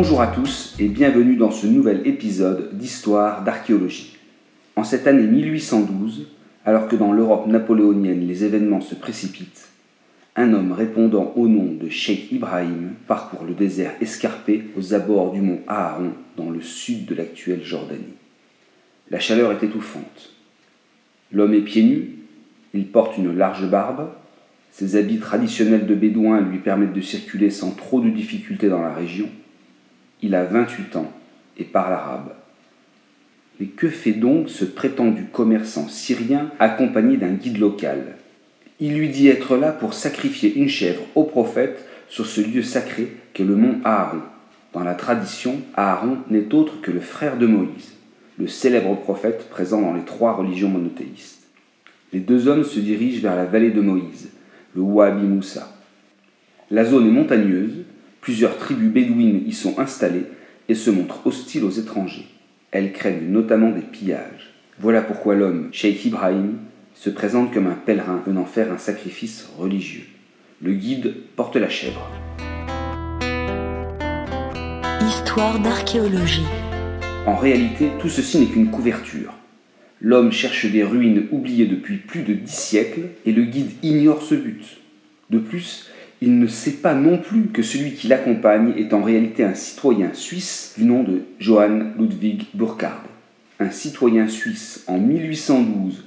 [0.00, 4.16] Bonjour à tous et bienvenue dans ce nouvel épisode d'Histoire d'archéologie.
[4.76, 6.28] En cette année 1812,
[6.64, 9.66] alors que dans l'Europe napoléonienne les événements se précipitent,
[10.36, 15.40] un homme répondant au nom de Sheikh Ibrahim parcourt le désert escarpé aux abords du
[15.40, 18.14] mont Aaron dans le sud de l'actuelle Jordanie.
[19.10, 20.30] La chaleur est étouffante.
[21.32, 22.10] L'homme est pieds nus,
[22.72, 24.10] il porte une large barbe,
[24.70, 28.94] ses habits traditionnels de bédouin lui permettent de circuler sans trop de difficultés dans la
[28.94, 29.28] région.
[30.22, 31.12] Il a 28 ans
[31.56, 32.32] et parle arabe.
[33.60, 38.16] Mais que fait donc ce prétendu commerçant syrien accompagné d'un guide local?
[38.80, 43.16] Il lui dit être là pour sacrifier une chèvre au prophète sur ce lieu sacré
[43.32, 44.20] qu'est le mont Aaron.
[44.72, 47.94] Dans la tradition, Aaron n'est autre que le frère de Moïse,
[48.38, 51.42] le célèbre prophète présent dans les trois religions monothéistes.
[52.12, 54.30] Les deux hommes se dirigent vers la vallée de Moïse,
[54.74, 55.74] le Wadi Moussa.
[56.70, 57.84] La zone est montagneuse,
[58.20, 60.26] plusieurs tribus bédouines y sont installées
[60.68, 62.26] et se montrent hostiles aux étrangers.
[62.70, 64.52] Elles craignent notamment des pillages.
[64.78, 66.58] Voilà pourquoi l'homme, Sheikh Ibrahim,
[66.94, 70.06] se présente comme un pèlerin venant faire un sacrifice religieux.
[70.60, 72.10] Le guide porte la chèvre.
[75.06, 76.46] Histoire d'archéologie.
[77.26, 79.34] En réalité, tout ceci n'est qu'une couverture.
[80.00, 84.34] L'homme cherche des ruines oubliées depuis plus de dix siècles et le guide ignore ce
[84.34, 84.78] but.
[85.30, 85.88] De plus,
[86.20, 90.10] il ne sait pas non plus que celui qui l'accompagne est en réalité un citoyen
[90.14, 93.04] suisse du nom de Johann Ludwig Burkhard.
[93.60, 96.04] Un citoyen suisse en 1812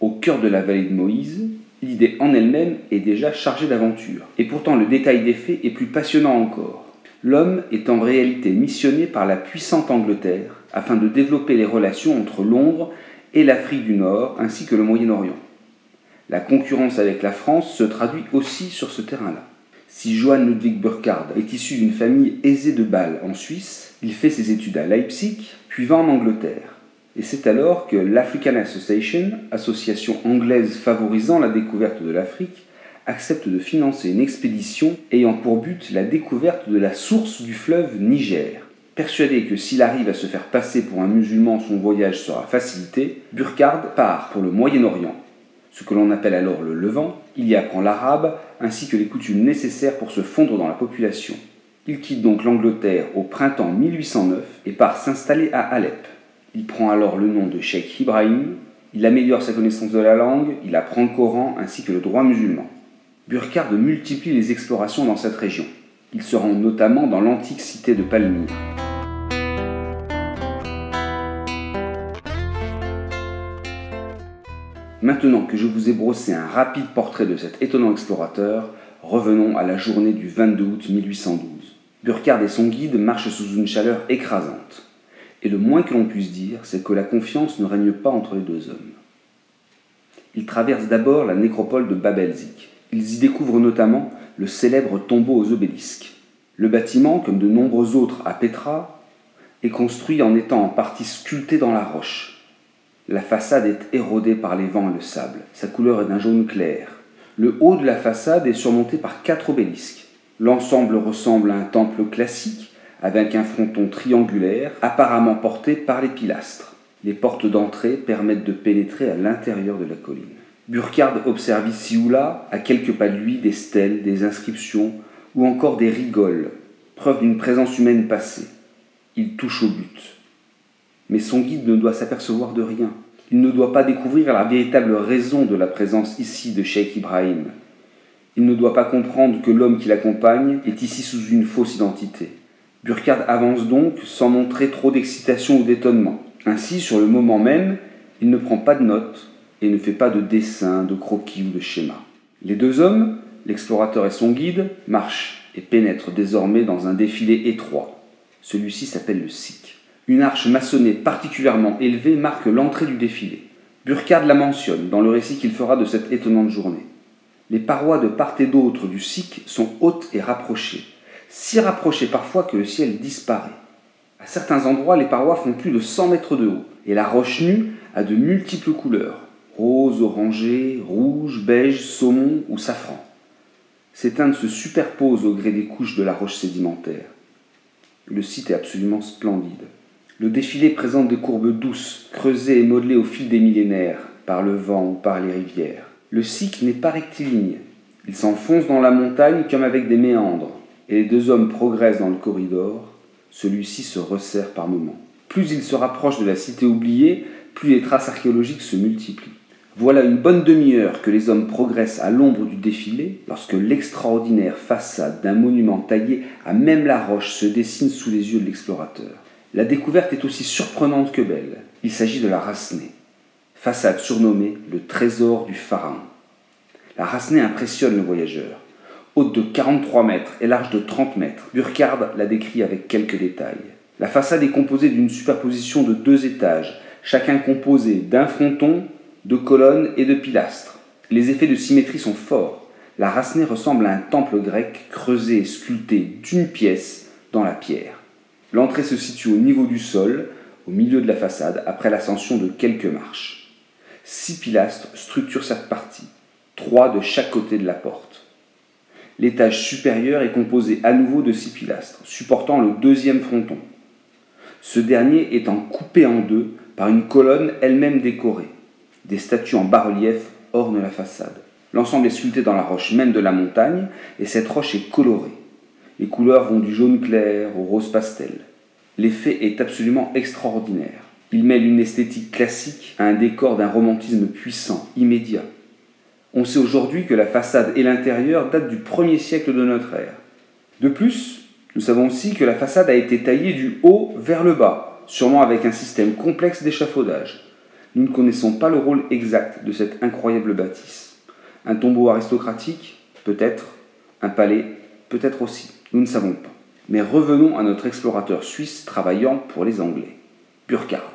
[0.00, 1.48] au cœur de la vallée de Moïse,
[1.80, 4.26] l'idée en elle-même est déjà chargée d'aventure.
[4.36, 6.84] Et pourtant le détail des faits est plus passionnant encore.
[7.22, 12.42] L'homme est en réalité missionné par la puissante Angleterre afin de développer les relations entre
[12.42, 12.92] Londres
[13.32, 15.38] et l'Afrique du Nord ainsi que le Moyen-Orient.
[16.30, 19.51] La concurrence avec la France se traduit aussi sur ce terrain-là.
[19.94, 24.30] Si Johann Ludwig Burkhard est issu d'une famille aisée de Bâle en Suisse, il fait
[24.30, 26.76] ses études à Leipzig, puis va en Angleterre.
[27.14, 32.66] Et c'est alors que l'African Association, association anglaise favorisant la découverte de l'Afrique,
[33.06, 38.00] accepte de financer une expédition ayant pour but la découverte de la source du fleuve
[38.00, 38.66] Niger.
[38.94, 43.22] Persuadé que s'il arrive à se faire passer pour un musulman, son voyage sera facilité,
[43.34, 45.14] Burkhard part pour le Moyen-Orient,
[45.72, 47.20] ce que l'on appelle alors le Levant.
[47.36, 51.34] Il y apprend l'arabe ainsi que les coutumes nécessaires pour se fondre dans la population.
[51.88, 56.06] Il quitte donc l'Angleterre au printemps 1809 et part s'installer à Alep.
[56.54, 58.56] Il prend alors le nom de Sheikh Ibrahim,
[58.94, 62.22] il améliore sa connaissance de la langue, il apprend le Coran ainsi que le droit
[62.22, 62.68] musulman.
[63.26, 65.64] Burkhard multiplie les explorations dans cette région.
[66.12, 68.50] Il se rend notamment dans l'antique cité de Palmyre.
[75.02, 78.70] Maintenant que je vous ai brossé un rapide portrait de cet étonnant explorateur,
[79.02, 81.48] revenons à la journée du 22 août 1812.
[82.04, 84.84] Burkhard et son guide marchent sous une chaleur écrasante.
[85.42, 88.36] Et le moins que l'on puisse dire, c'est que la confiance ne règne pas entre
[88.36, 88.92] les deux hommes.
[90.36, 92.68] Ils traversent d'abord la nécropole de Babelzik.
[92.92, 96.14] Ils y découvrent notamment le célèbre tombeau aux obélisques.
[96.54, 99.02] Le bâtiment, comme de nombreux autres à Petra,
[99.64, 102.31] est construit en étant en partie sculpté dans la roche,
[103.08, 105.40] la façade est érodée par les vents et le sable.
[105.52, 106.88] Sa couleur est d'un jaune clair.
[107.36, 110.06] Le haut de la façade est surmonté par quatre obélisques.
[110.38, 116.76] L'ensemble ressemble à un temple classique, avec un fronton triangulaire, apparemment porté par les pilastres.
[117.04, 120.22] Les portes d'entrée permettent de pénétrer à l'intérieur de la colline.
[120.68, 124.92] Burkhard observe ici ou là, à quelques pas de lui, des stèles, des inscriptions
[125.34, 126.50] ou encore des rigoles,
[126.94, 128.46] preuve d'une présence humaine passée.
[129.16, 130.11] Il touche au but
[131.10, 132.90] mais son guide ne doit s'apercevoir de rien.
[133.30, 137.44] Il ne doit pas découvrir la véritable raison de la présence ici de Sheikh Ibrahim.
[138.36, 142.30] Il ne doit pas comprendre que l'homme qui l'accompagne est ici sous une fausse identité.
[142.84, 146.22] Burkhard avance donc sans montrer trop d'excitation ou d'étonnement.
[146.46, 147.76] Ainsi, sur le moment même,
[148.20, 149.30] il ne prend pas de notes
[149.60, 152.02] et ne fait pas de dessin, de croquis ou de schéma.
[152.42, 158.02] Les deux hommes, l'explorateur et son guide, marchent et pénètrent désormais dans un défilé étroit.
[158.40, 159.71] Celui-ci s'appelle le Sikh.
[160.08, 163.44] Une arche maçonnée particulièrement élevée marque l'entrée du défilé.
[163.86, 166.86] Burkhard la mentionne dans le récit qu'il fera de cette étonnante journée.
[167.50, 170.84] Les parois de part et d'autre du Sikh sont hautes et rapprochées,
[171.28, 173.50] si rapprochées parfois que le ciel disparaît.
[174.18, 177.40] À certains endroits, les parois font plus de 100 mètres de haut, et la roche
[177.40, 179.22] nue a de multiples couleurs
[179.56, 183.04] rose, orangé, rouge, beige, saumon ou safran.
[183.92, 187.04] Ces teintes se superposent au gré des couches de la roche sédimentaire.
[188.06, 189.66] Le site est absolument splendide.
[190.22, 194.54] Le défilé présente des courbes douces, creusées et modelées au fil des millénaires, par le
[194.54, 195.88] vent ou par les rivières.
[196.10, 197.56] Le cycle n'est pas rectiligne.
[198.06, 200.52] Il s'enfonce dans la montagne comme avec des méandres,
[200.88, 202.94] et les deux hommes progressent dans le corridor,
[203.32, 205.00] Celui-ci se resserre par moments.
[205.28, 207.26] Plus il se rapproche de la cité oubliée,
[207.56, 209.32] plus les traces archéologiques se multiplient.
[209.76, 215.20] Voilà une bonne demi-heure que les hommes progressent à l'ombre du défilé lorsque l'extraordinaire façade
[215.20, 219.21] d'un monument taillé à même la roche se dessine sous les yeux de l'explorateur.
[219.54, 221.58] La découverte est aussi surprenante que belle.
[221.84, 222.92] Il s'agit de la Rasnée,
[223.54, 226.00] façade surnommée le trésor du pharaon.
[226.96, 228.60] La Rasnée impressionne le voyageur.
[229.14, 233.56] Haute de 43 mètres et large de 30 mètres, Burkhard la décrit avec quelques détails.
[234.00, 238.86] La façade est composée d'une superposition de deux étages, chacun composé d'un fronton,
[239.26, 240.78] de colonnes et de pilastres.
[241.10, 242.70] Les effets de symétrie sont forts.
[242.98, 248.01] La Rasnée ressemble à un temple grec creusé et sculpté d'une pièce dans la pierre.
[248.52, 250.28] L'entrée se situe au niveau du sol,
[250.66, 253.50] au milieu de la façade, après l'ascension de quelques marches.
[254.04, 256.06] Six pilastres structurent cette partie,
[256.56, 258.26] trois de chaque côté de la porte.
[259.18, 263.58] L'étage supérieur est composé à nouveau de six pilastres, supportant le deuxième fronton.
[264.60, 268.48] Ce dernier étant coupé en deux par une colonne elle-même décorée.
[269.04, 270.22] Des statues en bas-relief
[270.52, 271.36] ornent la façade.
[271.72, 273.88] L'ensemble est sculpté dans la roche même de la montagne,
[274.20, 275.30] et cette roche est colorée.
[275.98, 278.40] Les couleurs vont du jaune clair au rose pastel.
[278.98, 281.00] L'effet est absolument extraordinaire.
[281.32, 285.44] Il mêle une esthétique classique à un décor d'un romantisme puissant, immédiat.
[286.34, 290.14] On sait aujourd'hui que la façade et l'intérieur datent du 1er siècle de notre ère.
[290.80, 294.54] De plus, nous savons aussi que la façade a été taillée du haut vers le
[294.54, 297.44] bas, sûrement avec un système complexe d'échafaudage.
[297.94, 301.16] Nous ne connaissons pas le rôle exact de cette incroyable bâtisse.
[301.64, 303.66] Un tombeau aristocratique Peut-être.
[304.20, 304.64] Un palais
[305.08, 305.70] Peut-être aussi.
[305.92, 306.48] Nous ne savons pas.
[306.88, 310.16] Mais revenons à notre explorateur suisse travaillant pour les Anglais.
[310.68, 311.12] Burkhard.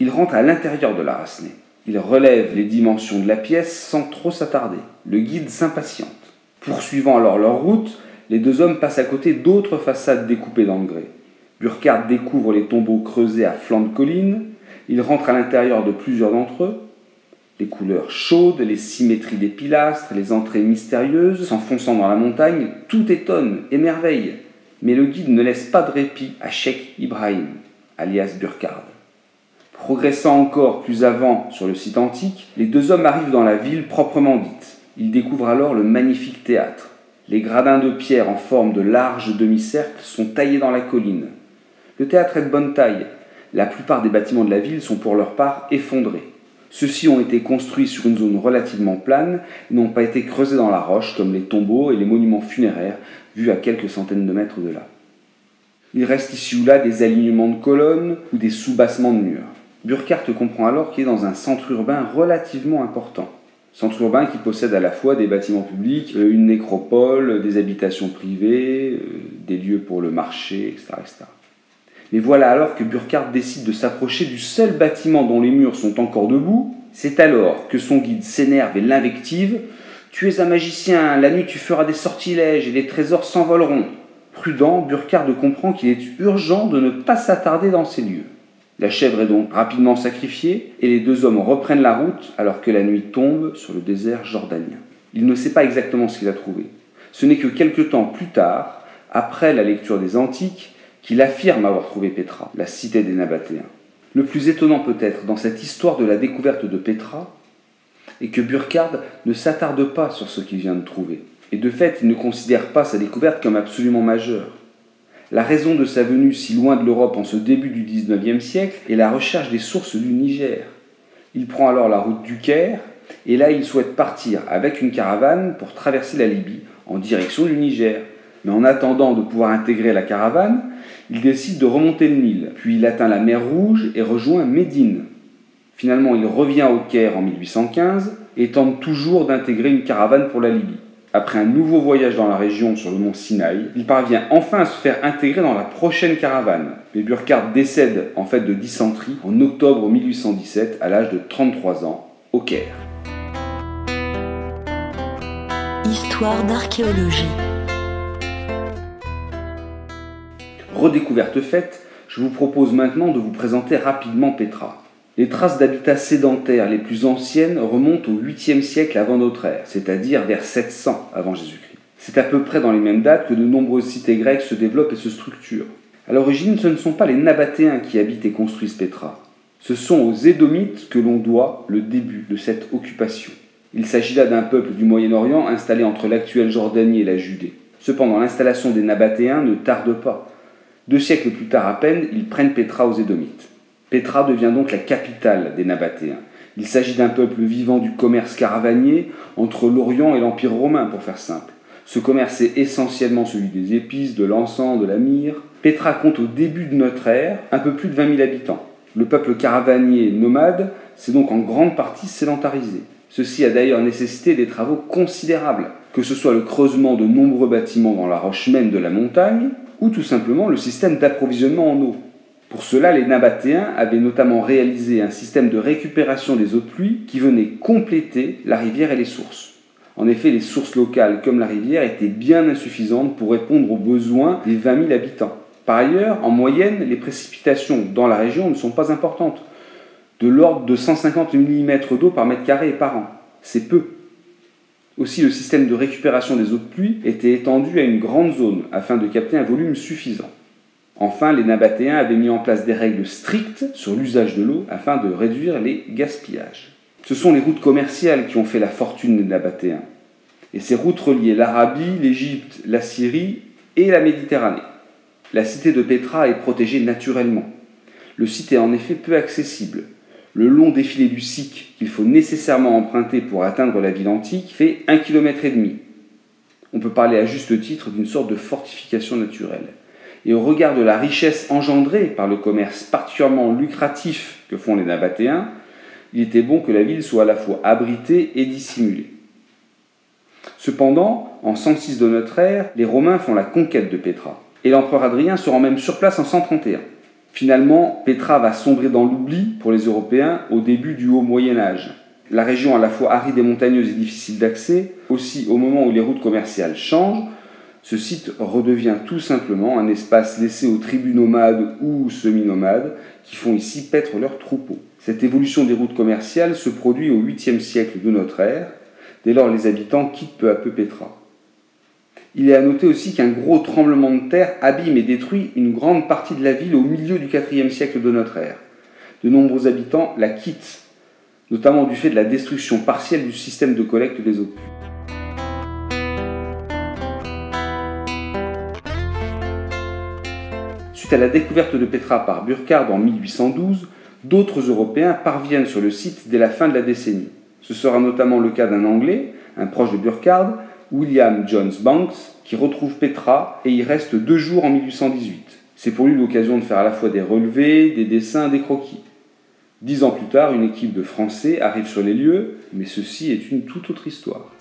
[0.00, 1.54] Il rentre à l'intérieur de la Rasnée.
[1.86, 4.78] Il relève les dimensions de la pièce sans trop s'attarder.
[5.08, 6.10] Le guide s'impatiente.
[6.60, 11.08] Poursuivant alors leur route, les deux hommes passent à côté d'autres façades découpées grès.
[11.60, 14.46] Burkhard découvre les tombeaux creusés à flanc de colline.
[14.88, 16.85] Il rentre à l'intérieur de plusieurs d'entre eux.
[17.58, 23.10] Les couleurs chaudes, les symétries des pilastres, les entrées mystérieuses, s'enfonçant dans la montagne, tout
[23.10, 24.34] étonne, émerveille.
[24.82, 27.46] Mais le guide ne laisse pas de répit à Sheikh Ibrahim,
[27.96, 28.84] alias Burkhard.
[29.72, 33.86] Progressant encore plus avant sur le site antique, les deux hommes arrivent dans la ville
[33.86, 34.76] proprement dite.
[34.98, 36.90] Ils découvrent alors le magnifique théâtre.
[37.28, 41.28] Les gradins de pierre en forme de larges demi-cercles sont taillés dans la colline.
[41.98, 43.06] Le théâtre est de bonne taille.
[43.54, 46.35] La plupart des bâtiments de la ville sont pour leur part effondrés.
[46.70, 49.40] Ceux-ci ont été construits sur une zone relativement plane
[49.70, 52.98] n'ont pas été creusés dans la roche comme les tombeaux et les monuments funéraires
[53.36, 54.86] vus à quelques centaines de mètres de là.
[55.94, 59.46] Il reste ici ou là des alignements de colonnes ou des sous-bassements de murs.
[59.84, 63.30] Burkhardt comprend alors qu'il est dans un centre urbain relativement important.
[63.72, 68.08] Centre urbain qui possède à la fois des bâtiments publics, euh, une nécropole, des habitations
[68.08, 70.94] privées, euh, des lieux pour le marché, etc.
[72.12, 75.98] Mais voilà alors que Burkhardt décide de s'approcher du seul bâtiment dont les murs sont
[76.00, 76.74] encore debout.
[76.92, 79.60] C'est alors que son guide s'énerve et l'invective.
[80.12, 83.84] Tu es un magicien, la nuit tu feras des sortilèges et les trésors s'envoleront.
[84.32, 88.24] Prudent, Burkhardt comprend qu'il est urgent de ne pas s'attarder dans ces lieux.
[88.78, 92.70] La chèvre est donc rapidement sacrifiée et les deux hommes reprennent la route alors que
[92.70, 94.76] la nuit tombe sur le désert jordanien.
[95.14, 96.66] Il ne sait pas exactement ce qu'il a trouvé.
[97.12, 100.75] Ce n'est que quelque temps plus tard, après la lecture des Antiques,
[101.06, 103.62] qu'il affirme avoir trouvé Petra, la cité des Nabatéens.
[104.14, 107.32] Le plus étonnant peut-être dans cette histoire de la découverte de Petra
[108.20, 111.22] est que Burkhard ne s'attarde pas sur ce qu'il vient de trouver.
[111.52, 114.48] Et de fait, il ne considère pas sa découverte comme absolument majeure.
[115.30, 118.76] La raison de sa venue si loin de l'Europe en ce début du XIXe siècle
[118.90, 120.64] est la recherche des sources du Niger.
[121.36, 122.80] Il prend alors la route du Caire
[123.26, 127.56] et là il souhaite partir avec une caravane pour traverser la Libye en direction du
[127.56, 128.02] Niger.
[128.46, 130.62] Mais en attendant de pouvoir intégrer la caravane,
[131.10, 135.02] il décide de remonter le Nil, puis il atteint la mer Rouge et rejoint Médine.
[135.74, 140.50] Finalement, il revient au Caire en 1815 et tente toujours d'intégrer une caravane pour la
[140.50, 140.78] Libye.
[141.12, 144.64] Après un nouveau voyage dans la région sur le mont Sinaï, il parvient enfin à
[144.64, 146.68] se faire intégrer dans la prochaine caravane.
[146.94, 152.10] Mais Burkhard décède en fait de dysenterie en octobre 1817 à l'âge de 33 ans
[152.32, 152.76] au Caire.
[155.84, 157.55] Histoire d'archéologie.
[160.78, 164.84] Redécouverte faite, je vous propose maintenant de vous présenter rapidement Petra.
[165.16, 170.24] Les traces d'habitat sédentaires les plus anciennes remontent au 8e siècle avant notre ère, c'est-à-dire
[170.24, 171.78] vers 700 avant Jésus-Christ.
[171.96, 174.92] C'est à peu près dans les mêmes dates que de nombreuses cités grecques se développent
[174.92, 175.64] et se structurent.
[176.06, 179.24] À l'origine, ce ne sont pas les Nabatéens qui habitent et construisent Petra.
[179.60, 183.32] Ce sont aux Édomites que l'on doit le début de cette occupation.
[183.72, 187.54] Il s'agit là d'un peuple du Moyen-Orient installé entre l'actuelle Jordanie et la Judée.
[187.80, 190.30] Cependant, l'installation des Nabatéens ne tarde pas.
[190.88, 193.48] Deux siècles plus tard à peine, ils prennent Pétra aux Édomites.
[193.90, 196.20] Pétra devient donc la capitale des Nabatéens.
[196.56, 201.18] Il s'agit d'un peuple vivant du commerce caravanier entre l'Orient et l'Empire romain, pour faire
[201.18, 201.52] simple.
[201.86, 205.42] Ce commerce est essentiellement celui des épices, de l'encens, de la myrrhe.
[205.60, 208.64] Pétra compte au début de notre ère un peu plus de 20 000 habitants.
[208.94, 212.82] Le peuple caravanier nomade s'est donc en grande partie sédentarisé.
[213.08, 217.94] Ceci a d'ailleurs nécessité des travaux considérables, que ce soit le creusement de nombreux bâtiments
[217.94, 221.96] dans la roche même de la montagne, ou tout simplement le système d'approvisionnement en eau.
[222.48, 227.02] Pour cela, les Nabatéens avaient notamment réalisé un système de récupération des eaux de pluie
[227.06, 229.54] qui venait compléter la rivière et les sources.
[229.96, 234.40] En effet, les sources locales comme la rivière étaient bien insuffisantes pour répondre aux besoins
[234.46, 235.36] des 20 000 habitants.
[235.64, 239.42] Par ailleurs, en moyenne, les précipitations dans la région ne sont pas importantes,
[240.20, 243.06] de l'ordre de 150 mm d'eau par mètre carré par an.
[243.42, 243.95] C'est peu.
[244.98, 248.62] Aussi, le système de récupération des eaux de pluie était étendu à une grande zone
[248.72, 250.30] afin de capter un volume suffisant.
[250.98, 254.96] Enfin, les Nabatéens avaient mis en place des règles strictes sur l'usage de l'eau afin
[254.96, 256.72] de réduire les gaspillages.
[257.04, 259.82] Ce sont les routes commerciales qui ont fait la fortune des Nabatéens.
[260.54, 263.42] Et ces routes reliaient l'Arabie, l'Égypte, la Syrie
[263.76, 264.62] et la Méditerranée.
[265.34, 267.44] La cité de Pétra est protégée naturellement.
[268.16, 269.84] Le site est en effet peu accessible.
[270.36, 274.82] Le long défilé du Sic qu'il faut nécessairement emprunter pour atteindre la ville antique fait
[274.86, 275.76] un kilomètre et demi.
[276.74, 279.68] On peut parler à juste titre d'une sorte de fortification naturelle
[280.26, 284.84] et au regard de la richesse engendrée par le commerce particulièrement lucratif que font les
[284.84, 285.48] Nabatéens,
[286.12, 289.10] il était bon que la ville soit à la fois abritée et dissimulée.
[290.58, 295.02] Cependant, en 106 de notre ère, les Romains font la conquête de Pétra, et l'empereur
[295.02, 296.80] Adrien se rend même sur place en 131.
[297.36, 301.92] Finalement, Pétra va sombrer dans l'oubli pour les Européens au début du Haut Moyen Âge.
[302.30, 305.92] La région à la fois aride et montagneuse et difficile d'accès, aussi au moment où
[305.92, 307.24] les routes commerciales changent,
[307.82, 313.52] ce site redevient tout simplement un espace laissé aux tribus nomades ou semi-nomades qui font
[313.52, 314.78] ici paître leurs troupeaux.
[314.98, 318.72] Cette évolution des routes commerciales se produit au 8e siècle de notre ère,
[319.26, 321.14] dès lors les habitants quittent peu à peu Pétra.
[322.38, 326.06] Il est à noter aussi qu'un gros tremblement de terre abîme et détruit une grande
[326.06, 328.58] partie de la ville au milieu du 4e siècle de notre ère.
[329.24, 330.82] De nombreux habitants la quittent,
[331.50, 334.54] notamment du fait de la destruction partielle du système de collecte des eaux
[340.92, 343.88] Suite à la découverte de Petra par Burkhard en 1812,
[344.24, 347.30] d'autres Européens parviennent sur le site dès la fin de la décennie.
[347.62, 350.58] Ce sera notamment le cas d'un Anglais, un proche de Burkhard,
[350.92, 352.14] William Jones Banks,
[352.44, 355.58] qui retrouve Petra et y reste deux jours en 1818.
[355.74, 359.00] C'est pour lui l'occasion de faire à la fois des relevés, des dessins, des croquis.
[359.82, 363.50] Dix ans plus tard, une équipe de Français arrive sur les lieux, mais ceci est
[363.50, 364.55] une toute autre histoire.